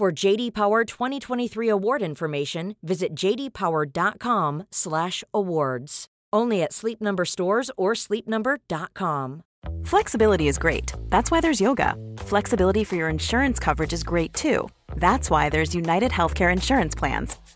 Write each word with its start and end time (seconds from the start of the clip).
For 0.00 0.08
JD 0.10 0.54
Power 0.54 0.86
2023 0.86 1.68
award 1.68 2.00
information, 2.00 2.74
visit 2.82 3.14
jdpower.com/awards. 3.14 6.06
Only 6.32 6.62
at 6.62 6.72
Sleep 6.72 7.02
Number 7.02 7.26
stores 7.26 7.70
or 7.76 7.92
sleepnumber.com. 7.92 9.42
Flexibility 9.84 10.48
is 10.48 10.56
great. 10.56 10.94
That's 11.10 11.30
why 11.30 11.42
there's 11.42 11.60
yoga. 11.60 11.96
Flexibility 12.16 12.82
for 12.82 12.96
your 12.96 13.10
insurance 13.10 13.58
coverage 13.58 13.92
is 13.92 14.02
great 14.02 14.32
too. 14.32 14.70
That's 14.96 15.28
why 15.28 15.50
there's 15.50 15.74
United 15.74 16.12
Healthcare 16.12 16.50
Insurance 16.50 16.94
Plans. 16.94 17.36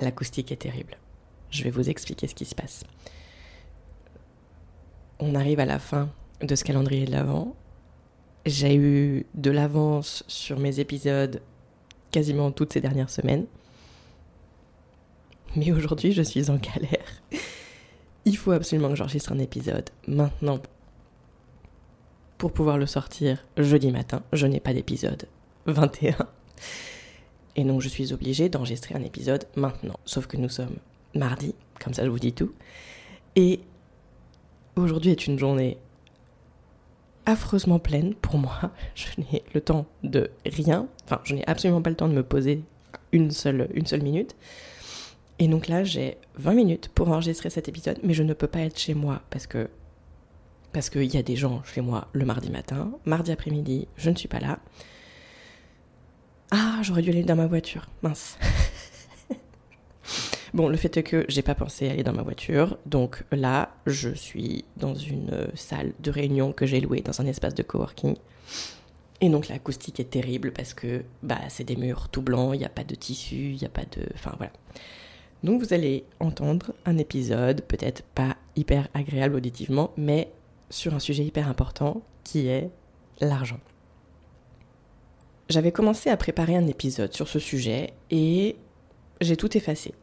L'acoustique 0.00 0.52
est 0.52 0.56
terrible. 0.56 0.98
Je 1.50 1.62
vais 1.64 1.70
vous 1.70 1.88
expliquer 1.88 2.26
ce 2.26 2.34
qui 2.34 2.44
se 2.44 2.54
passe. 2.54 2.84
On 5.18 5.34
arrive 5.34 5.60
à 5.60 5.64
la 5.64 5.78
fin 5.78 6.10
de 6.42 6.54
ce 6.54 6.64
calendrier 6.64 7.06
de 7.06 7.12
l'Avent. 7.12 7.56
J'ai 8.44 8.76
eu 8.76 9.26
de 9.34 9.50
l'avance 9.50 10.22
sur 10.28 10.58
mes 10.58 10.78
épisodes 10.78 11.40
quasiment 12.10 12.50
toutes 12.50 12.72
ces 12.72 12.80
dernières 12.80 13.10
semaines. 13.10 13.46
Mais 15.56 15.72
aujourd'hui, 15.72 16.12
je 16.12 16.22
suis 16.22 16.50
en 16.50 16.56
galère. 16.56 17.22
Il 18.24 18.36
faut 18.36 18.50
absolument 18.50 18.90
que 18.90 18.96
j'enregistre 18.96 19.32
un 19.32 19.38
épisode 19.38 19.88
maintenant 20.06 20.60
pour 22.38 22.52
pouvoir 22.52 22.76
le 22.76 22.86
sortir 22.86 23.44
jeudi 23.56 23.90
matin. 23.90 24.22
Je 24.32 24.46
n'ai 24.46 24.60
pas 24.60 24.74
d'épisode 24.74 25.26
21. 25.66 26.16
Et 27.56 27.64
donc 27.64 27.80
je 27.80 27.88
suis 27.88 28.12
obligée 28.12 28.48
d'enregistrer 28.48 28.94
un 28.94 29.02
épisode 29.02 29.46
maintenant. 29.56 29.98
Sauf 30.04 30.26
que 30.26 30.36
nous 30.36 30.48
sommes 30.48 30.76
mardi, 31.14 31.54
comme 31.82 31.94
ça 31.94 32.04
je 32.04 32.10
vous 32.10 32.18
dis 32.18 32.32
tout. 32.32 32.52
Et 33.34 33.60
aujourd'hui 34.76 35.10
est 35.10 35.26
une 35.26 35.38
journée 35.38 35.78
affreusement 37.24 37.78
pleine 37.78 38.14
pour 38.14 38.38
moi. 38.38 38.70
Je 38.94 39.06
n'ai 39.18 39.42
le 39.52 39.60
temps 39.60 39.86
de 40.04 40.30
rien. 40.46 40.86
Enfin, 41.04 41.20
je 41.24 41.34
n'ai 41.34 41.46
absolument 41.48 41.82
pas 41.82 41.90
le 41.90 41.96
temps 41.96 42.08
de 42.08 42.14
me 42.14 42.22
poser 42.22 42.62
une 43.12 43.30
seule, 43.30 43.68
minute. 44.02 44.36
Et 45.38 45.48
donc 45.48 45.68
là, 45.68 45.84
j'ai 45.84 46.16
20 46.36 46.54
minutes 46.54 46.88
pour 46.94 47.08
enregistrer 47.08 47.50
cet 47.50 47.68
épisode, 47.68 47.98
mais 48.02 48.14
je 48.14 48.22
ne 48.22 48.32
peux 48.32 48.46
pas 48.46 48.60
être 48.60 48.78
chez 48.78 48.94
moi 48.94 49.22
parce 49.30 49.46
que 49.46 49.68
parce 50.72 50.90
qu'il 50.90 51.12
y 51.12 51.16
a 51.16 51.22
des 51.22 51.36
gens 51.36 51.62
chez 51.64 51.80
moi 51.80 52.08
le 52.12 52.24
mardi 52.26 52.50
matin, 52.50 52.92
mardi 53.06 53.32
après-midi, 53.32 53.88
je 53.96 54.10
ne 54.10 54.16
suis 54.16 54.28
pas 54.28 54.40
là. 54.40 54.58
Ah, 56.78 56.82
j'aurais 56.82 57.00
dû 57.00 57.08
aller 57.08 57.22
dans 57.22 57.36
ma 57.36 57.46
voiture. 57.46 57.86
Mince. 58.02 58.36
bon, 60.54 60.68
le 60.68 60.76
fait 60.76 60.94
est 60.98 61.02
que 61.02 61.24
j'ai 61.26 61.40
pas 61.40 61.54
pensé 61.54 61.88
aller 61.88 62.02
dans 62.02 62.12
ma 62.12 62.22
voiture, 62.22 62.76
donc 62.84 63.24
là, 63.32 63.74
je 63.86 64.10
suis 64.10 64.66
dans 64.76 64.94
une 64.94 65.48
salle 65.54 65.94
de 66.00 66.10
réunion 66.10 66.52
que 66.52 66.66
j'ai 66.66 66.80
louée 66.82 67.00
dans 67.00 67.18
un 67.22 67.26
espace 67.26 67.54
de 67.54 67.62
coworking. 67.62 68.16
Et 69.22 69.30
donc 69.30 69.48
l'acoustique 69.48 70.00
est 70.00 70.10
terrible 70.10 70.52
parce 70.52 70.74
que 70.74 71.02
bah 71.22 71.38
c'est 71.48 71.64
des 71.64 71.76
murs 71.76 72.10
tout 72.10 72.20
blancs, 72.20 72.50
il 72.54 72.58
n'y 72.58 72.66
a 72.66 72.68
pas 72.68 72.84
de 72.84 72.94
tissu, 72.94 73.36
il 73.36 73.56
n'y 73.56 73.64
a 73.64 73.70
pas 73.70 73.84
de, 73.84 74.06
enfin 74.14 74.34
voilà. 74.36 74.52
Donc 75.42 75.62
vous 75.62 75.72
allez 75.72 76.04
entendre 76.20 76.74
un 76.84 76.98
épisode 76.98 77.62
peut-être 77.62 78.02
pas 78.02 78.36
hyper 78.54 78.88
agréable 78.92 79.36
auditivement, 79.36 79.92
mais 79.96 80.30
sur 80.68 80.92
un 80.92 80.98
sujet 80.98 81.24
hyper 81.24 81.48
important 81.48 82.02
qui 82.22 82.48
est 82.48 82.68
l'argent. 83.22 83.60
J'avais 85.48 85.70
commencé 85.70 86.10
à 86.10 86.16
préparer 86.16 86.56
un 86.56 86.66
épisode 86.66 87.12
sur 87.12 87.28
ce 87.28 87.38
sujet 87.38 87.92
et 88.10 88.56
j'ai 89.20 89.36
tout 89.36 89.56
effacé. 89.56 89.94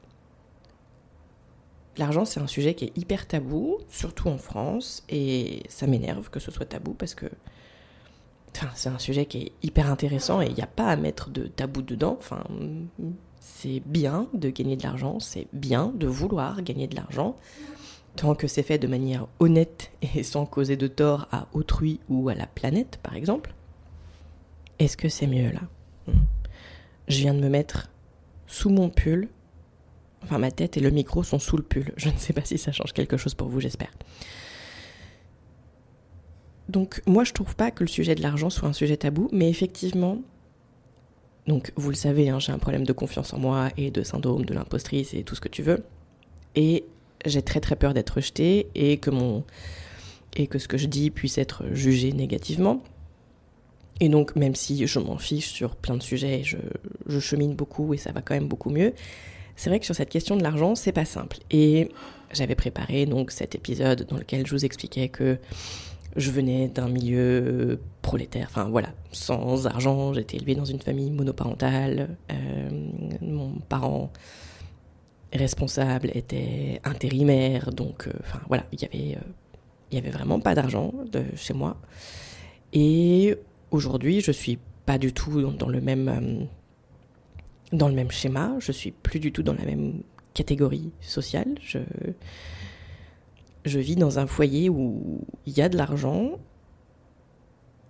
L'argent, 1.98 2.24
c'est 2.24 2.40
un 2.40 2.48
sujet 2.48 2.74
qui 2.74 2.86
est 2.86 2.98
hyper 2.98 3.28
tabou, 3.28 3.78
surtout 3.90 4.30
en 4.30 4.38
France, 4.38 5.04
et 5.10 5.64
ça 5.68 5.86
m'énerve 5.86 6.30
que 6.30 6.40
ce 6.40 6.50
soit 6.50 6.66
tabou 6.66 6.94
parce 6.94 7.14
que 7.14 7.28
enfin, 8.56 8.70
c'est 8.74 8.90
un 8.90 9.00
sujet 9.00 9.26
qui 9.26 9.38
est 9.40 9.52
hyper 9.62 9.92
intéressant 9.92 10.42
et 10.42 10.48
il 10.48 10.56
n'y 10.56 10.62
a 10.64 10.68
pas 10.68 10.88
à 10.88 10.96
mettre 10.96 11.30
de 11.30 11.44
tabou 11.44 11.82
dedans. 11.82 12.16
Enfin, 12.18 12.44
c'est 13.42 13.82
bien 13.86 14.28
de 14.34 14.50
gagner 14.50 14.78
de 14.78 14.84
l'argent, 14.84 15.20
c'est 15.20 15.48
bien 15.52 15.92
de 15.94 16.08
vouloir 16.08 16.62
gagner 16.62 16.88
de 16.88 16.96
l'argent, 16.96 17.36
tant 18.16 18.34
que 18.34 18.48
c'est 18.48 18.64
fait 18.64 18.78
de 18.78 18.88
manière 18.88 19.28
honnête 19.40 19.92
et 20.16 20.24
sans 20.24 20.46
causer 20.46 20.78
de 20.78 20.88
tort 20.88 21.28
à 21.34 21.48
autrui 21.52 22.00
ou 22.08 22.30
à 22.30 22.34
la 22.34 22.48
planète, 22.48 22.98
par 23.04 23.16
exemple. 23.16 23.54
Est-ce 24.84 24.98
que 24.98 25.08
c'est 25.08 25.28
mieux 25.28 25.50
là 25.50 25.62
hmm. 26.08 26.26
Je 27.08 27.18
viens 27.20 27.34
de 27.34 27.40
me 27.40 27.48
mettre 27.48 27.90
sous 28.48 28.70
mon 28.70 28.90
pull. 28.90 29.30
Enfin, 30.24 30.40
ma 30.40 30.52
tête 30.52 30.76
et 30.76 30.82
le 30.82 30.90
micro 30.90 31.24
sont 31.24 31.40
sous 31.40 31.56
le 31.56 31.64
pull. 31.64 31.94
Je 31.96 32.10
ne 32.10 32.18
sais 32.18 32.34
pas 32.34 32.44
si 32.44 32.58
ça 32.58 32.74
change 32.74 32.92
quelque 32.92 33.16
chose 33.16 33.34
pour 33.34 33.48
vous, 33.48 33.62
j'espère. 33.62 33.92
Donc, 36.68 37.02
moi, 37.06 37.24
je 37.24 37.32
trouve 37.32 37.56
pas 37.56 37.72
que 37.72 37.84
le 37.86 37.88
sujet 37.88 38.14
de 38.14 38.22
l'argent 38.22 38.50
soit 38.50 38.68
un 38.68 38.74
sujet 38.74 38.98
tabou, 38.98 39.30
mais 39.32 39.50
effectivement, 39.50 40.22
donc 41.48 41.72
vous 41.78 41.90
le 41.90 41.96
savez, 41.96 42.28
hein, 42.30 42.40
j'ai 42.40 42.52
un 42.52 42.60
problème 42.60 42.86
de 42.86 42.94
confiance 42.94 43.34
en 43.34 43.40
moi 43.40 43.70
et 43.78 43.90
de 43.90 44.04
syndrome 44.04 44.44
de 44.44 44.54
l'impostrice 44.54 45.14
et 45.14 45.24
tout 45.24 45.36
ce 45.36 45.42
que 45.42 45.50
tu 45.50 45.62
veux. 45.62 45.86
Et 46.56 46.86
j'ai 47.26 47.42
très 47.42 47.62
très 47.62 47.78
peur 47.78 47.94
d'être 47.94 48.16
rejetée 48.16 48.68
et 48.76 48.98
que 48.98 49.10
mon 49.10 49.46
et 50.36 50.48
que 50.48 50.60
ce 50.60 50.68
que 50.68 50.78
je 50.78 50.88
dis 50.88 51.10
puisse 51.10 51.38
être 51.38 51.64
jugé 51.72 52.12
négativement. 52.12 52.84
Et 54.00 54.10
donc, 54.10 54.36
même 54.36 54.56
si 54.56 54.86
je 54.86 55.00
m'en 55.00 55.18
fiche 55.18 55.48
sur 55.48 55.76
plein 55.76 55.96
de 55.96 56.04
sujets, 56.04 56.44
je, 56.44 57.20
chemine 57.20 57.54
beaucoup 57.54 57.94
et 57.94 57.98
ça 57.98 58.12
va 58.12 58.22
quand 58.22 58.34
même 58.34 58.48
beaucoup 58.48 58.70
mieux, 58.70 58.94
c'est 59.56 59.70
vrai 59.70 59.80
que 59.80 59.86
sur 59.86 59.96
cette 59.96 60.10
question 60.10 60.36
de 60.36 60.44
l'argent, 60.44 60.76
c'est 60.76 60.92
pas 60.92 61.06
simple. 61.06 61.38
Et 61.52 61.90
j'avais 62.32 62.56
préparé 62.56 63.06
donc 63.06 63.32
cet 63.32 63.56
épisode 63.56 64.08
dans 64.10 64.18
lequel 64.18 64.48
je 64.48 64.52
vous 64.52 64.66
expliquais 64.66 65.10
que 65.10 65.38
je 66.16 66.32
venais 66.32 66.68
d'un 66.68 66.90
milieu 66.90 67.80
prolétaire, 68.02 68.48
enfin 68.50 68.66
voilà, 68.70 68.90
sans 69.12 69.66
argent, 69.66 70.14
j'étais 70.14 70.38
élevée 70.38 70.56
dans 70.56 70.66
une 70.66 70.80
famille 70.80 71.10
monoparentale, 71.10 72.18
euh, 72.32 72.70
mon 73.22 73.54
parent 73.70 74.12
responsable 75.32 76.12
était 76.14 76.80
intérimaire, 76.84 77.72
donc 77.72 78.08
euh, 78.08 78.12
enfin 78.20 78.40
voilà, 78.48 78.66
il 78.72 78.82
y 78.82 78.86
avait, 78.86 79.18
euh, 79.18 79.98
avait 79.98 80.12
vraiment 80.12 80.40
pas 80.40 80.54
d'argent 80.54 80.94
chez 81.36 81.54
moi. 81.54 81.78
Et 82.74 83.36
Aujourd'hui, 83.74 84.22
je 84.22 84.32
suis 84.32 84.60
pas 84.86 85.00
du 85.00 85.14
tout 85.14 85.42
dans 85.52 85.68
le 85.68 85.82
même 85.82 86.08
euh, 86.08 86.46
dans 87.76 87.88
le 87.88 87.96
même 87.96 88.12
schéma. 88.12 88.54
Je 88.60 88.72
suis 88.72 88.92
plus 88.92 89.20
du 89.20 89.32
tout 89.32 89.42
dans 89.42 89.54
la 89.54 89.66
même 89.66 90.04
catégorie 90.36 90.92
sociale. 91.02 91.56
Je 91.60 91.80
je 93.66 93.80
vis 93.80 93.96
dans 93.96 94.20
un 94.20 94.28
foyer 94.28 94.70
où 94.70 95.22
il 95.48 95.58
y 95.58 95.62
a 95.64 95.70
de 95.70 95.78
l'argent. 95.78 96.38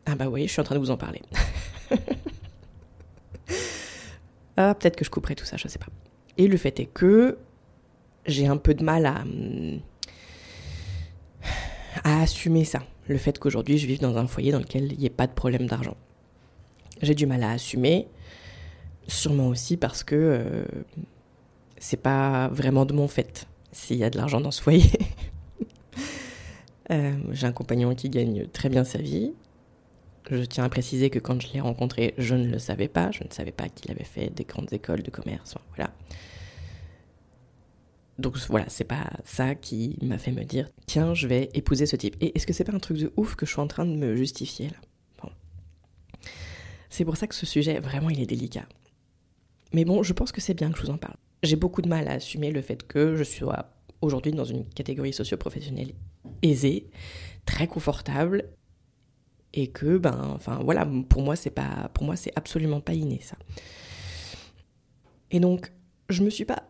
Ah 0.06 0.16
bah 0.16 0.30
oui, 0.30 0.48
je 0.48 0.54
suis 0.54 0.62
en 0.62 0.64
train 0.64 0.76
de 0.76 0.80
vous 0.80 0.90
en 0.90 0.96
parler. 0.96 1.22
ah, 4.56 4.76
peut-être 4.76 4.96
que 4.96 5.04
je 5.04 5.10
couperai 5.10 5.36
tout 5.36 5.44
ça, 5.44 5.58
je 5.58 5.68
sais 5.68 5.80
pas. 5.80 5.88
Et 6.38 6.48
le 6.48 6.56
fait 6.56 6.80
est 6.80 6.86
que 6.86 7.38
j'ai 8.26 8.48
un 8.48 8.56
peu 8.56 8.74
de 8.74 8.86
mal 8.86 9.06
à, 9.06 9.26
à 12.06 12.22
assumer 12.22 12.64
ça 12.64 12.84
le 13.08 13.18
fait 13.18 13.40
qu'aujourd'hui 13.40 13.78
je 13.78 13.88
vive 13.88 14.00
dans 14.00 14.18
un 14.18 14.28
foyer 14.28 14.52
dans 14.52 14.60
lequel 14.60 14.92
il 14.92 15.00
n'y 15.00 15.06
ait 15.06 15.10
pas 15.10 15.28
de 15.28 15.34
problème 15.34 15.68
d'argent. 15.68 15.98
J'ai 17.02 17.16
du 17.16 17.26
mal 17.26 17.44
à 17.44 17.52
assumer, 17.52 18.08
sûrement 19.08 19.48
aussi 19.48 19.78
parce 19.78 20.04
que 20.04 20.16
euh, 20.16 20.66
c'est 21.78 22.02
pas 22.02 22.48
vraiment 22.50 22.86
de 22.86 22.94
mon 22.94 23.08
fait 23.08 23.48
s'il 23.72 23.98
y 23.98 24.04
a 24.04 24.10
de 24.10 24.18
l'argent 24.18 24.42
dans 24.42 24.52
ce 24.52 24.62
foyer. 24.62 24.92
Euh, 26.92 27.14
j'ai 27.32 27.48
un 27.48 27.54
compagnon 27.54 27.96
qui 27.96 28.10
gagne 28.10 28.46
très 28.48 28.68
bien 28.68 28.84
sa 28.84 28.98
vie. 28.98 29.32
Je 30.30 30.44
tiens 30.44 30.66
à 30.66 30.70
préciser 30.70 31.10
que 31.10 31.18
quand 31.18 31.42
je 31.42 31.54
l'ai 31.54 31.62
rencontré, 31.62 32.14
je 32.18 32.36
ne 32.36 32.46
le 32.46 32.60
savais 32.60 32.90
pas. 32.90 33.10
Je 33.12 33.24
ne 33.24 33.30
savais 33.32 33.54
pas 33.54 33.70
qu'il 33.70 33.90
avait 33.90 34.04
fait 34.04 34.30
des 34.30 34.44
grandes 34.44 34.72
écoles 34.74 35.02
de 35.02 35.10
commerce. 35.10 35.56
Voilà. 35.76 35.92
Donc 38.24 38.38
voilà, 38.48 38.66
c'est 38.70 38.86
pas 38.86 39.12
ça 39.26 39.54
qui 39.54 39.98
m'a 40.02 40.18
fait 40.18 40.32
me 40.32 40.46
dire 40.46 40.70
tiens, 40.88 41.14
je 41.14 41.28
vais 41.28 41.50
épouser 41.54 41.86
ce 41.86 41.98
type. 41.98 42.16
Et 42.22 42.36
est-ce 42.36 42.48
que 42.48 42.54
c'est 42.54 42.64
pas 42.64 42.74
un 42.74 42.80
truc 42.80 42.98
de 42.98 43.12
ouf 43.18 43.36
que 43.36 43.46
je 43.46 43.52
suis 43.52 43.60
en 43.60 43.68
train 43.68 43.86
de 43.86 43.96
me 43.96 44.16
justifier 44.16 44.70
là? 44.70 44.78
C'est 46.90 47.06
pour 47.06 47.18
ça 47.18 47.26
que 47.26 47.34
ce 47.34 47.48
sujet, 47.48 47.80
vraiment, 47.80 48.12
il 48.12 48.22
est 48.22 48.28
délicat. 48.28 48.68
Mais 49.74 49.84
bon, 49.84 50.04
je 50.04 50.14
pense 50.14 50.32
que 50.32 50.40
c'est 50.40 50.54
bien 50.54 50.72
que 50.72 50.78
je 50.78 50.84
vous 50.84 50.92
en 50.92 51.00
parle. 51.00 51.16
J'ai 51.42 51.56
beaucoup 51.56 51.82
de 51.82 51.90
mal 51.90 52.08
à 52.08 52.12
assumer 52.12 52.52
le 52.52 52.62
fait 52.62 52.86
que 52.86 53.16
je 53.16 53.24
sois 53.24 53.74
aujourd'hui 54.02 54.32
dans 54.32 54.46
une 54.46 54.64
catégorie 54.64 55.12
socio-professionnelle 55.12 55.94
aisée, 56.44 56.92
très 57.48 57.66
confortable, 57.66 58.48
et 59.54 59.68
que, 59.68 59.98
ben, 59.98 60.34
enfin 60.36 60.60
voilà, 60.64 60.88
pour 61.10 61.24
moi, 61.24 61.36
c'est 61.36 61.50
pas, 61.50 61.90
pour 61.96 62.04
moi, 62.04 62.16
c'est 62.16 62.32
absolument 62.36 62.80
pas 62.80 62.94
inné 62.94 63.20
ça. 63.22 63.38
Et 65.32 65.40
donc, 65.40 65.74
je 66.10 66.22
me 66.22 66.30
suis 66.30 66.46
pas 66.46 66.64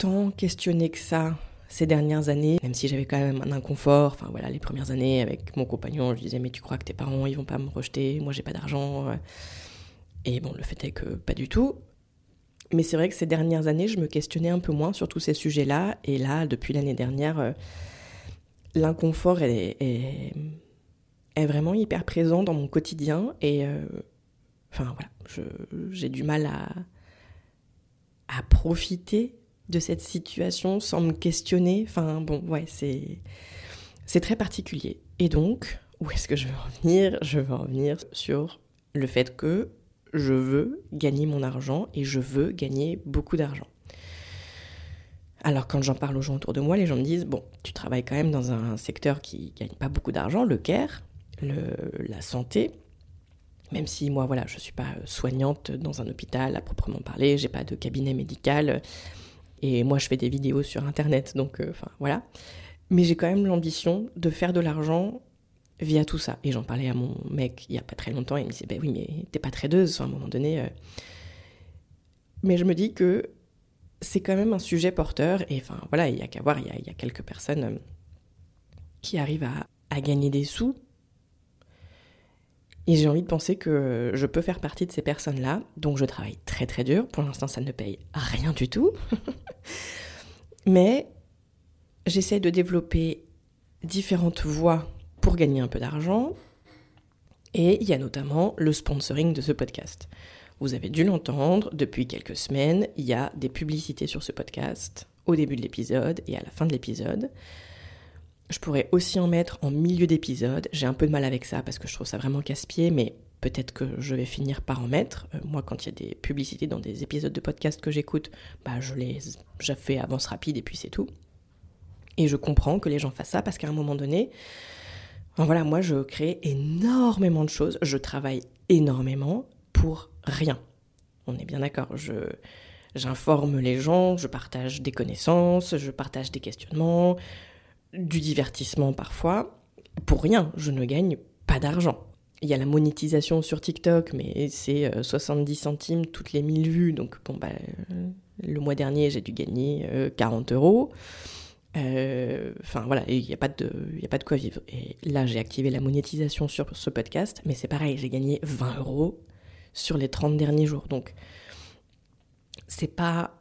tant 0.00 0.30
questionné 0.30 0.88
que 0.88 0.98
ça 0.98 1.36
ces 1.68 1.86
dernières 1.86 2.30
années, 2.30 2.58
même 2.62 2.74
si 2.74 2.88
j'avais 2.88 3.04
quand 3.04 3.18
même 3.18 3.42
un 3.46 3.52
inconfort. 3.52 4.12
Enfin 4.14 4.28
voilà, 4.30 4.48
les 4.50 4.58
premières 4.58 4.90
années 4.90 5.20
avec 5.20 5.56
mon 5.56 5.66
compagnon, 5.66 6.16
je 6.16 6.22
disais 6.22 6.38
mais 6.38 6.50
tu 6.50 6.62
crois 6.62 6.78
que 6.78 6.84
tes 6.84 6.94
parents 6.94 7.26
ils 7.26 7.36
vont 7.36 7.44
pas 7.44 7.58
me 7.58 7.68
rejeter? 7.68 8.18
Moi 8.18 8.32
j'ai 8.32 8.42
pas 8.42 8.52
d'argent. 8.52 9.06
Et 10.24 10.40
bon, 10.40 10.52
le 10.56 10.62
fait 10.62 10.82
est 10.84 10.90
que 10.90 11.04
pas 11.04 11.34
du 11.34 11.48
tout. 11.48 11.76
Mais 12.72 12.82
c'est 12.82 12.96
vrai 12.96 13.08
que 13.08 13.14
ces 13.14 13.26
dernières 13.26 13.66
années, 13.66 13.88
je 13.88 13.98
me 13.98 14.06
questionnais 14.06 14.48
un 14.48 14.58
peu 14.58 14.72
moins 14.72 14.92
sur 14.92 15.06
tous 15.06 15.20
ces 15.20 15.34
sujets-là. 15.34 15.98
Et 16.04 16.18
là, 16.18 16.46
depuis 16.46 16.72
l'année 16.72 16.94
dernière, 16.94 17.38
euh, 17.38 17.52
l'inconfort 18.74 19.42
est, 19.42 20.32
vraiment 21.36 21.74
hyper 21.74 22.04
présent 22.04 22.42
dans 22.42 22.54
mon 22.54 22.68
quotidien. 22.68 23.34
Et 23.40 23.66
euh, 23.66 23.84
enfin 24.72 24.94
voilà, 24.94 25.46
j'ai 25.90 26.08
du 26.08 26.22
mal 26.22 26.46
à, 26.46 26.68
à 28.28 28.42
profiter 28.42 29.39
de 29.70 29.80
cette 29.80 30.00
situation 30.00 30.80
sans 30.80 31.00
me 31.00 31.12
questionner. 31.12 31.84
Enfin 31.88 32.20
bon, 32.20 32.42
ouais, 32.46 32.64
c'est, 32.66 33.18
c'est 34.06 34.20
très 34.20 34.36
particulier. 34.36 35.00
Et 35.18 35.28
donc, 35.28 35.78
où 36.00 36.10
est-ce 36.10 36.28
que 36.28 36.36
je 36.36 36.48
veux 36.48 36.54
en 36.54 36.82
venir? 36.82 37.18
Je 37.22 37.40
veux 37.40 37.54
en 37.54 37.64
venir 37.64 37.98
sur 38.12 38.60
le 38.94 39.06
fait 39.06 39.36
que 39.36 39.70
je 40.12 40.34
veux 40.34 40.82
gagner 40.92 41.26
mon 41.26 41.42
argent 41.42 41.88
et 41.94 42.04
je 42.04 42.20
veux 42.20 42.50
gagner 42.50 43.00
beaucoup 43.06 43.36
d'argent. 43.36 43.66
Alors 45.42 45.66
quand 45.66 45.80
j'en 45.80 45.94
parle 45.94 46.16
aux 46.16 46.22
gens 46.22 46.34
autour 46.36 46.52
de 46.52 46.60
moi, 46.60 46.76
les 46.76 46.86
gens 46.86 46.96
me 46.96 47.02
disent, 47.02 47.24
bon, 47.24 47.42
tu 47.62 47.72
travailles 47.72 48.04
quand 48.04 48.14
même 48.14 48.30
dans 48.30 48.52
un 48.52 48.76
secteur 48.76 49.20
qui 49.22 49.52
gagne 49.56 49.70
pas 49.78 49.88
beaucoup 49.88 50.12
d'argent, 50.12 50.44
le 50.44 50.58
care, 50.58 51.02
la 51.42 52.20
santé, 52.20 52.72
même 53.72 53.86
si 53.86 54.10
moi, 54.10 54.26
voilà, 54.26 54.44
je 54.46 54.56
ne 54.56 54.60
suis 54.60 54.72
pas 54.72 54.88
soignante 55.04 55.70
dans 55.70 56.02
un 56.02 56.08
hôpital 56.08 56.56
à 56.56 56.60
proprement 56.60 56.98
parler, 56.98 57.38
j'ai 57.38 57.48
pas 57.48 57.64
de 57.64 57.74
cabinet 57.74 58.12
médical, 58.14 58.82
et 59.62 59.84
moi 59.84 59.98
je 59.98 60.08
fais 60.08 60.16
des 60.16 60.28
vidéos 60.28 60.62
sur 60.62 60.84
Internet, 60.84 61.36
donc 61.36 61.60
euh, 61.60 61.72
voilà. 61.98 62.22
Mais 62.90 63.04
j'ai 63.04 63.16
quand 63.16 63.28
même 63.28 63.46
l'ambition 63.46 64.10
de 64.16 64.30
faire 64.30 64.52
de 64.52 64.60
l'argent 64.60 65.22
via 65.80 66.04
tout 66.04 66.18
ça. 66.18 66.38
Et 66.44 66.52
j'en 66.52 66.62
parlais 66.62 66.88
à 66.88 66.94
mon 66.94 67.16
mec 67.30 67.66
il 67.68 67.76
y 67.76 67.78
a 67.78 67.82
pas 67.82 67.94
très 67.94 68.12
longtemps, 68.12 68.36
il 68.36 68.46
me 68.46 68.50
disait, 68.50 68.66
ben 68.66 68.78
oui, 68.80 68.90
mais 68.92 69.26
t'es 69.30 69.38
pas 69.38 69.50
tradeuse, 69.50 70.00
à 70.00 70.04
un 70.04 70.08
moment 70.08 70.28
donné. 70.28 70.60
Euh. 70.60 70.66
Mais 72.42 72.56
je 72.56 72.64
me 72.64 72.74
dis 72.74 72.94
que 72.94 73.30
c'est 74.00 74.20
quand 74.20 74.36
même 74.36 74.52
un 74.52 74.58
sujet 74.58 74.92
porteur, 74.92 75.42
et 75.50 75.58
enfin 75.58 75.80
voilà, 75.90 76.08
il 76.08 76.18
y 76.18 76.22
a 76.22 76.26
qu'à 76.26 76.42
voir, 76.42 76.58
il 76.58 76.66
y 76.66 76.90
a, 76.90 76.94
quelques 76.94 77.22
personnes 77.22 77.64
euh, 77.64 77.78
qui 79.02 79.18
arrivent 79.18 79.44
à, 79.44 79.66
à 79.90 80.00
gagner 80.00 80.30
des 80.30 80.44
sous. 80.44 80.74
Et 82.86 82.96
j'ai 82.96 83.08
envie 83.08 83.22
de 83.22 83.26
penser 83.26 83.56
que 83.56 84.10
je 84.14 84.26
peux 84.26 84.40
faire 84.40 84.58
partie 84.58 84.86
de 84.86 84.92
ces 84.92 85.02
personnes-là, 85.02 85.62
donc 85.76 85.98
je 85.98 86.04
travaille 86.04 86.38
très 86.60 86.66
très 86.66 86.84
dur. 86.84 87.08
Pour 87.08 87.22
l'instant, 87.22 87.46
ça 87.46 87.62
ne 87.62 87.72
paye 87.72 87.98
rien 88.12 88.52
du 88.52 88.68
tout. 88.68 88.90
Mais 90.66 91.06
j'essaie 92.06 92.38
de 92.38 92.50
développer 92.50 93.24
différentes 93.82 94.44
voies 94.44 94.86
pour 95.22 95.36
gagner 95.36 95.60
un 95.60 95.68
peu 95.68 95.78
d'argent. 95.78 96.34
Et 97.54 97.80
il 97.80 97.88
y 97.88 97.94
a 97.94 97.98
notamment 97.98 98.54
le 98.58 98.74
sponsoring 98.74 99.32
de 99.32 99.40
ce 99.40 99.52
podcast. 99.52 100.08
Vous 100.60 100.74
avez 100.74 100.90
dû 100.90 101.02
l'entendre, 101.02 101.70
depuis 101.72 102.06
quelques 102.06 102.36
semaines, 102.36 102.86
il 102.98 103.06
y 103.06 103.14
a 103.14 103.32
des 103.36 103.48
publicités 103.48 104.06
sur 104.06 104.22
ce 104.22 104.30
podcast, 104.30 105.08
au 105.24 105.36
début 105.36 105.56
de 105.56 105.62
l'épisode 105.62 106.20
et 106.26 106.36
à 106.36 106.42
la 106.42 106.50
fin 106.50 106.66
de 106.66 106.72
l'épisode. 106.72 107.30
Je 108.50 108.58
pourrais 108.58 108.90
aussi 108.92 109.18
en 109.18 109.28
mettre 109.28 109.58
en 109.62 109.70
milieu 109.70 110.06
d'épisode. 110.06 110.68
J'ai 110.72 110.86
un 110.86 110.92
peu 110.92 111.06
de 111.06 111.12
mal 111.12 111.24
avec 111.24 111.46
ça 111.46 111.62
parce 111.62 111.78
que 111.78 111.88
je 111.88 111.94
trouve 111.94 112.06
ça 112.06 112.18
vraiment 112.18 112.42
casse-pied, 112.42 112.90
mais 112.90 113.14
peut-être 113.40 113.72
que 113.72 113.84
je 113.98 114.14
vais 114.14 114.24
finir 114.24 114.60
par 114.60 114.82
en 114.82 114.88
mettre. 114.88 115.26
Euh, 115.34 115.38
moi, 115.44 115.62
quand 115.62 115.84
il 115.84 115.86
y 115.86 115.92
a 115.92 116.08
des 116.08 116.14
publicités 116.14 116.66
dans 116.66 116.78
des 116.78 117.02
épisodes 117.02 117.32
de 117.32 117.40
podcast 117.40 117.80
que 117.80 117.90
j'écoute, 117.90 118.30
bah, 118.64 118.80
je 118.80 118.94
les 118.94 119.18
je 119.58 119.72
fais 119.72 119.98
avance 119.98 120.26
rapide 120.26 120.56
et 120.56 120.62
puis 120.62 120.76
c'est 120.76 120.90
tout. 120.90 121.08
Et 122.16 122.28
je 122.28 122.36
comprends 122.36 122.78
que 122.78 122.88
les 122.88 122.98
gens 122.98 123.10
fassent 123.10 123.30
ça 123.30 123.42
parce 123.42 123.58
qu'à 123.58 123.68
un 123.68 123.72
moment 123.72 123.94
donné, 123.94 124.30
voilà, 125.36 125.64
moi 125.64 125.80
je 125.80 126.02
crée 126.02 126.38
énormément 126.42 127.44
de 127.44 127.48
choses, 127.48 127.78
je 127.82 127.96
travaille 127.96 128.42
énormément 128.68 129.46
pour 129.72 130.10
rien. 130.24 130.58
On 131.26 131.38
est 131.38 131.44
bien 131.44 131.60
d'accord, 131.60 131.96
je 131.96 132.12
j'informe 132.96 133.60
les 133.60 133.78
gens, 133.78 134.16
je 134.16 134.26
partage 134.26 134.82
des 134.82 134.90
connaissances, 134.90 135.76
je 135.76 135.90
partage 135.92 136.32
des 136.32 136.40
questionnements, 136.40 137.16
du 137.94 138.20
divertissement 138.20 138.92
parfois, 138.92 139.62
pour 140.06 140.22
rien, 140.22 140.52
je 140.56 140.72
ne 140.72 140.84
gagne 140.84 141.16
pas 141.46 141.60
d'argent. 141.60 142.09
Il 142.42 142.48
y 142.48 142.54
a 142.54 142.56
la 142.56 142.66
monétisation 142.66 143.42
sur 143.42 143.60
TikTok, 143.60 144.12
mais 144.14 144.48
c'est 144.48 144.90
70 145.02 145.52
euh, 145.52 145.54
centimes 145.54 146.06
toutes 146.06 146.32
les 146.32 146.42
1000 146.42 146.70
vues, 146.70 146.92
donc 146.92 147.16
bon 147.24 147.36
bah 147.36 147.50
le 148.42 148.60
mois 148.60 148.74
dernier 148.74 149.10
j'ai 149.10 149.20
dû 149.20 149.32
gagner 149.32 149.86
40 150.16 150.52
euh, 150.52 150.54
euros. 150.54 150.92
Euh, 151.76 152.52
enfin 152.62 152.80
voilà, 152.86 153.04
il 153.08 153.24
n'y 153.24 153.32
a, 153.32 153.36
pas 153.36 153.48
de, 153.48 153.70
a 154.02 154.08
pas 154.08 154.18
de 154.18 154.24
quoi 154.24 154.36
vivre. 154.36 154.60
Et 154.68 154.96
là, 155.04 155.26
j'ai 155.26 155.38
activé 155.38 155.70
la 155.70 155.80
monétisation 155.80 156.48
sur 156.48 156.76
ce 156.76 156.90
podcast, 156.90 157.42
mais 157.44 157.54
c'est 157.54 157.68
pareil, 157.68 157.96
j'ai 157.96 158.08
gagné 158.08 158.40
20 158.42 158.78
euros 158.78 159.20
sur 159.72 159.96
les 159.96 160.08
30 160.08 160.36
derniers 160.36 160.66
jours. 160.66 160.88
Donc, 160.88 161.14
c'est 162.66 162.94
pas 162.94 163.36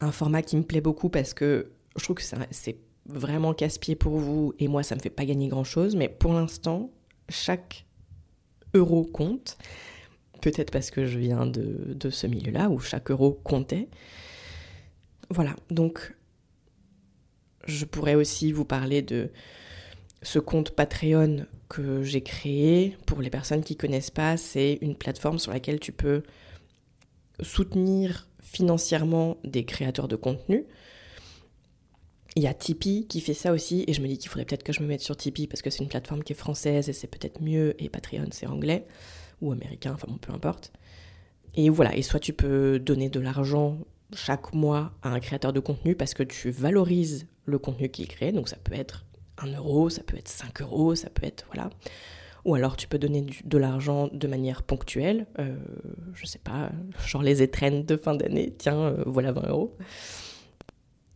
un 0.00 0.12
format 0.12 0.42
qui 0.42 0.56
me 0.56 0.62
plaît 0.62 0.80
beaucoup 0.80 1.10
parce 1.10 1.34
que 1.34 1.72
je 1.96 2.04
trouve 2.04 2.16
que 2.16 2.22
c'est 2.50 2.78
vraiment 3.06 3.52
casse-pied 3.52 3.96
pour 3.96 4.16
vous 4.18 4.54
et 4.58 4.68
moi, 4.68 4.82
ça 4.82 4.94
me 4.94 5.00
fait 5.00 5.10
pas 5.10 5.26
gagner 5.26 5.48
grand-chose. 5.48 5.96
Mais 5.96 6.08
pour 6.08 6.32
l'instant, 6.32 6.90
chaque 7.28 7.86
euro 8.74 9.04
compte. 9.04 9.56
Peut-être 10.40 10.70
parce 10.70 10.90
que 10.90 11.06
je 11.06 11.18
viens 11.18 11.46
de, 11.46 11.94
de 11.94 12.10
ce 12.10 12.26
milieu-là 12.26 12.70
où 12.70 12.78
chaque 12.78 13.10
euro 13.10 13.32
comptait. 13.44 13.88
Voilà, 15.28 15.54
donc 15.70 16.14
je 17.66 17.84
pourrais 17.84 18.14
aussi 18.14 18.52
vous 18.52 18.64
parler 18.64 19.02
de 19.02 19.30
ce 20.22 20.38
compte 20.38 20.70
Patreon 20.70 21.46
que 21.68 22.02
j'ai 22.02 22.22
créé. 22.22 22.96
Pour 23.06 23.20
les 23.22 23.30
personnes 23.30 23.62
qui 23.62 23.74
ne 23.74 23.78
connaissent 23.78 24.10
pas, 24.10 24.36
c'est 24.36 24.78
une 24.80 24.96
plateforme 24.96 25.38
sur 25.38 25.52
laquelle 25.52 25.80
tu 25.80 25.92
peux 25.92 26.22
soutenir 27.40 28.28
financièrement 28.42 29.38
des 29.44 29.64
créateurs 29.64 30.08
de 30.08 30.16
contenu. 30.16 30.64
Il 32.36 32.42
y 32.42 32.46
a 32.46 32.54
Tipeee 32.54 33.06
qui 33.08 33.20
fait 33.20 33.34
ça 33.34 33.52
aussi, 33.52 33.84
et 33.86 33.92
je 33.92 34.00
me 34.00 34.06
dis 34.06 34.18
qu'il 34.18 34.28
faudrait 34.28 34.44
peut-être 34.44 34.62
que 34.62 34.72
je 34.72 34.80
me 34.82 34.86
mette 34.86 35.00
sur 35.00 35.16
Tipeee 35.16 35.46
parce 35.46 35.62
que 35.62 35.70
c'est 35.70 35.82
une 35.82 35.88
plateforme 35.88 36.22
qui 36.22 36.32
est 36.32 36.36
française 36.36 36.88
et 36.88 36.92
c'est 36.92 37.08
peut-être 37.08 37.42
mieux, 37.42 37.74
et 37.82 37.88
Patreon 37.88 38.28
c'est 38.30 38.46
anglais 38.46 38.86
ou 39.40 39.52
américain, 39.52 39.92
enfin 39.94 40.06
bon, 40.08 40.18
peu 40.18 40.32
importe. 40.32 40.72
Et 41.54 41.68
voilà, 41.68 41.96
et 41.96 42.02
soit 42.02 42.20
tu 42.20 42.32
peux 42.32 42.78
donner 42.78 43.08
de 43.08 43.20
l'argent 43.20 43.78
chaque 44.14 44.52
mois 44.54 44.92
à 45.02 45.10
un 45.10 45.20
créateur 45.20 45.52
de 45.52 45.60
contenu 45.60 45.94
parce 45.94 46.14
que 46.14 46.22
tu 46.22 46.50
valorises 46.50 47.26
le 47.44 47.58
contenu 47.58 47.88
qu'il 47.88 48.08
crée. 48.08 48.32
Donc 48.32 48.48
ça 48.48 48.56
peut 48.56 48.74
être 48.74 49.04
1 49.38 49.54
euro, 49.56 49.90
ça 49.90 50.02
peut 50.02 50.16
être 50.16 50.28
5 50.28 50.62
euros, 50.62 50.94
ça 50.94 51.10
peut 51.10 51.26
être. 51.26 51.46
Voilà. 51.52 51.70
Ou 52.44 52.54
alors 52.54 52.76
tu 52.76 52.88
peux 52.88 52.98
donner 52.98 53.26
de 53.44 53.58
l'argent 53.58 54.08
de 54.12 54.26
manière 54.26 54.62
ponctuelle. 54.62 55.26
Euh, 55.38 55.56
je 56.14 56.26
sais 56.26 56.38
pas, 56.38 56.70
genre 57.06 57.22
les 57.22 57.42
étrennes 57.42 57.84
de 57.84 57.96
fin 57.96 58.14
d'année, 58.14 58.54
tiens, 58.56 58.80
euh, 58.80 59.04
voilà 59.06 59.32
20 59.32 59.48
euros. 59.48 59.76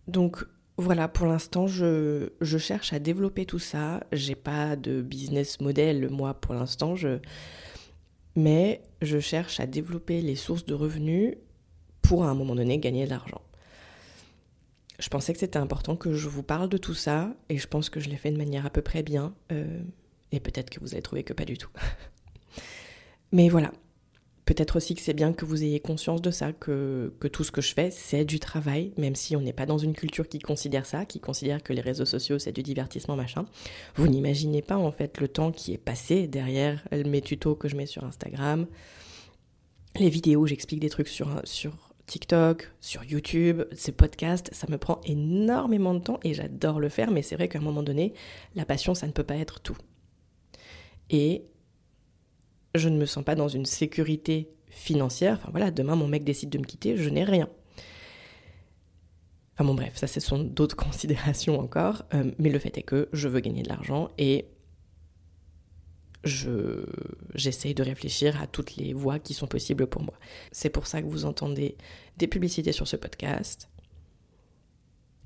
Donc 0.09 0.45
voilà, 0.77 1.07
pour 1.07 1.27
l'instant, 1.27 1.67
je, 1.67 2.31
cherche 2.59 2.93
à 2.93 2.99
développer 2.99 3.47
tout 3.47 3.61
ça. 3.61 4.03
J'ai 4.13 4.35
pas 4.35 4.75
de 4.75 5.03
business 5.03 5.61
model, 5.61 6.11
moi, 6.11 6.35
pour 6.35 6.55
l'instant. 6.55 6.97
Je... 6.97 7.21
Mais 8.35 8.83
je 9.01 9.21
cherche 9.21 9.61
à 9.61 9.67
développer 9.67 10.21
les 10.21 10.35
sources 10.35 10.65
de 10.65 10.75
revenus 10.75 11.37
pour 12.03 12.25
à 12.25 12.29
un 12.29 12.35
moment 12.35 12.57
donné 12.57 12.79
gagner 12.79 13.05
de 13.05 13.11
l'argent. 13.11 13.41
Je 14.99 15.09
pensais 15.09 15.33
que 15.33 15.39
c'était 15.39 15.59
important 15.59 15.97
que 15.97 16.13
je 16.13 16.29
vous 16.29 16.43
parle 16.43 16.69
de 16.69 16.77
tout 16.77 16.95
ça 16.95 17.35
et 17.49 17.59
je 17.59 17.67
pense 17.67 17.89
que 17.89 18.01
je 18.01 18.09
l'ai 18.09 18.17
fait 18.17 18.31
de 18.31 18.37
manière 18.37 18.67
à 18.67 18.71
peu 18.71 18.83
près 18.83 19.03
bien 19.03 19.35
euh, 19.53 19.81
et 20.33 20.41
peut-être 20.41 20.71
que 20.71 20.81
vous 20.81 20.95
allez 20.95 21.03
trouver 21.03 21.25
que 21.25 21.33
pas 21.33 21.45
du 21.45 21.57
tout. 21.57 21.71
Mais 23.33 23.49
voilà, 23.49 23.73
Peut-être 24.45 24.77
aussi 24.77 24.95
que 24.95 25.01
c'est 25.01 25.15
bien 25.15 25.33
que 25.33 25.47
vous 25.47 25.65
ayez 25.65 25.81
conscience 25.81 26.21
de 26.21 26.31
ça, 26.31 26.53
que, 26.53 27.13
tout 27.33 27.45
ce 27.45 27.51
que 27.51 27.63
je 27.63 27.73
fais, 27.73 27.91
c'est 27.91 28.27
du 28.27 28.39
travail, 28.39 28.93
même 28.99 29.15
si 29.15 29.37
on 29.37 29.41
n'est 29.41 29.55
pas 29.55 29.65
dans 29.65 29.79
une 29.79 29.95
culture 29.95 30.29
qui 30.29 30.39
considère 30.39 30.85
ça, 30.85 31.07
qui 31.07 31.19
considère 31.19 31.63
que 31.63 31.73
les 31.73 31.81
réseaux 31.81 32.05
sociaux, 32.05 32.39
c'est 32.39 32.53
du 32.53 32.63
divertissement, 32.63 33.17
machin. 33.17 33.47
Vous 33.95 34.07
n'imaginez 34.07 34.61
pas, 34.61 34.77
en 34.77 34.93
fait, 34.93 35.19
le 35.21 35.29
temps 35.29 35.51
qui 35.51 35.73
est 35.73 35.79
passé 35.79 36.27
derrière 36.27 36.87
mes 36.93 37.23
tutos 37.23 37.55
que 37.55 37.69
je 37.69 37.77
mets 37.77 37.87
sur 37.87 38.05
Instagram, 38.05 38.67
les 39.99 40.11
vidéos, 40.11 40.47
j'explique 40.47 40.81
des 40.81 40.91
trucs 40.91 41.09
sur, 41.09 41.41
sur 41.45 41.95
TikTok, 42.07 42.71
sur 42.81 43.05
YouTube, 43.05 43.63
ces 43.73 43.93
podcasts, 43.93 44.53
ça 44.53 44.67
me 44.69 44.77
prend 44.77 45.01
énormément 45.05 45.95
de 45.95 46.01
temps 46.01 46.21
et 46.23 46.35
j'adore 46.35 46.81
le 46.81 46.89
faire, 46.91 47.11
mais 47.11 47.23
c'est 47.23 47.37
vrai 47.37 47.49
qu'à 47.49 47.61
un 47.61 47.63
moment 47.63 47.83
donné, 47.83 48.13
la 48.55 48.67
passion, 48.67 48.95
ça 48.95 49.07
ne 49.07 49.13
peut 49.13 49.25
pas 49.25 49.37
être 49.37 49.61
tout. 49.61 49.79
Et 51.11 51.47
je 52.75 52.89
ne 52.89 52.99
me 52.99 53.07
sens 53.07 53.25
pas 53.25 53.35
dans 53.35 53.49
une 53.49 53.67
sécurité 53.67 54.51
financière. 54.69 55.39
Enfin 55.41 55.51
voilà, 55.51 55.71
demain 55.71 55.97
mon 55.97 56.09
mec 56.09 56.25
décide 56.25 56.51
de 56.51 56.59
me 56.59 56.65
quitter, 56.65 56.97
je 56.97 57.09
n'ai 57.09 57.25
rien. 57.25 57.49
Enfin 59.55 59.65
bon 59.65 59.75
bref, 59.75 59.97
ça 59.97 60.07
ce 60.07 60.21
sont 60.21 60.39
d'autres 60.39 60.77
considérations 60.85 61.59
encore, 61.59 62.05
euh, 62.15 62.33
mais 62.39 62.51
le 62.51 62.59
fait 62.59 62.77
est 62.79 62.83
que 62.83 63.09
je 63.13 63.29
veux 63.29 63.41
gagner 63.41 63.63
de 63.63 63.69
l'argent 63.69 64.09
et 64.19 64.47
je 66.25 66.87
j'essaye 67.35 67.75
de 67.75 67.83
réfléchir 67.83 68.41
à 68.41 68.47
toutes 68.47 68.77
les 68.77 68.95
voies 68.95 69.19
qui 69.19 69.35
sont 69.35 69.47
possibles 69.47 69.87
pour 69.87 70.03
moi. 70.03 70.15
C'est 70.53 70.71
pour 70.71 70.87
ça 70.87 71.03
que 71.03 71.07
vous 71.07 71.25
entendez 71.25 71.77
des 72.17 72.27
publicités 72.27 72.73
sur 72.73 72.89
ce 72.89 72.97
podcast, 72.97 73.69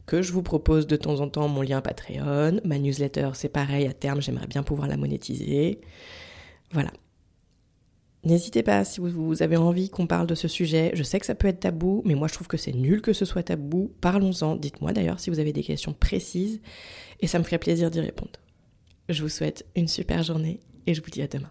que 0.06 0.22
je 0.22 0.32
vous 0.32 0.42
propose 0.42 0.86
de 0.86 0.96
temps 0.96 1.20
en 1.20 1.28
temps 1.28 1.48
mon 1.48 1.62
lien 1.62 1.80
Patreon, 1.80 2.60
ma 2.64 2.78
newsletter, 2.78 3.30
c'est 3.34 3.50
pareil, 3.50 3.86
à 3.86 3.92
terme, 3.92 4.20
j'aimerais 4.20 4.46
bien 4.46 4.62
pouvoir 4.62 4.88
la 4.88 4.96
monétiser. 4.96 5.80
Voilà. 6.72 6.90
N'hésitez 8.24 8.62
pas 8.62 8.84
si 8.84 9.00
vous 9.00 9.42
avez 9.42 9.56
envie 9.56 9.90
qu'on 9.90 10.06
parle 10.06 10.26
de 10.26 10.34
ce 10.34 10.48
sujet. 10.48 10.90
Je 10.94 11.02
sais 11.02 11.20
que 11.20 11.26
ça 11.26 11.34
peut 11.34 11.48
être 11.48 11.60
tabou, 11.60 12.02
mais 12.04 12.14
moi 12.14 12.28
je 12.28 12.34
trouve 12.34 12.48
que 12.48 12.56
c'est 12.56 12.72
nul 12.72 13.00
que 13.00 13.12
ce 13.12 13.24
soit 13.24 13.44
tabou. 13.44 13.92
Parlons-en. 14.00 14.56
Dites-moi 14.56 14.92
d'ailleurs 14.92 15.20
si 15.20 15.30
vous 15.30 15.38
avez 15.38 15.52
des 15.52 15.62
questions 15.62 15.92
précises 15.92 16.60
et 17.20 17.26
ça 17.26 17.38
me 17.38 17.44
ferait 17.44 17.58
plaisir 17.58 17.90
d'y 17.90 18.00
répondre. 18.00 18.32
Je 19.08 19.22
vous 19.22 19.28
souhaite 19.28 19.66
une 19.76 19.88
super 19.88 20.22
journée 20.22 20.60
et 20.86 20.94
je 20.94 21.00
vous 21.00 21.10
dis 21.10 21.22
à 21.22 21.28
demain. 21.28 21.50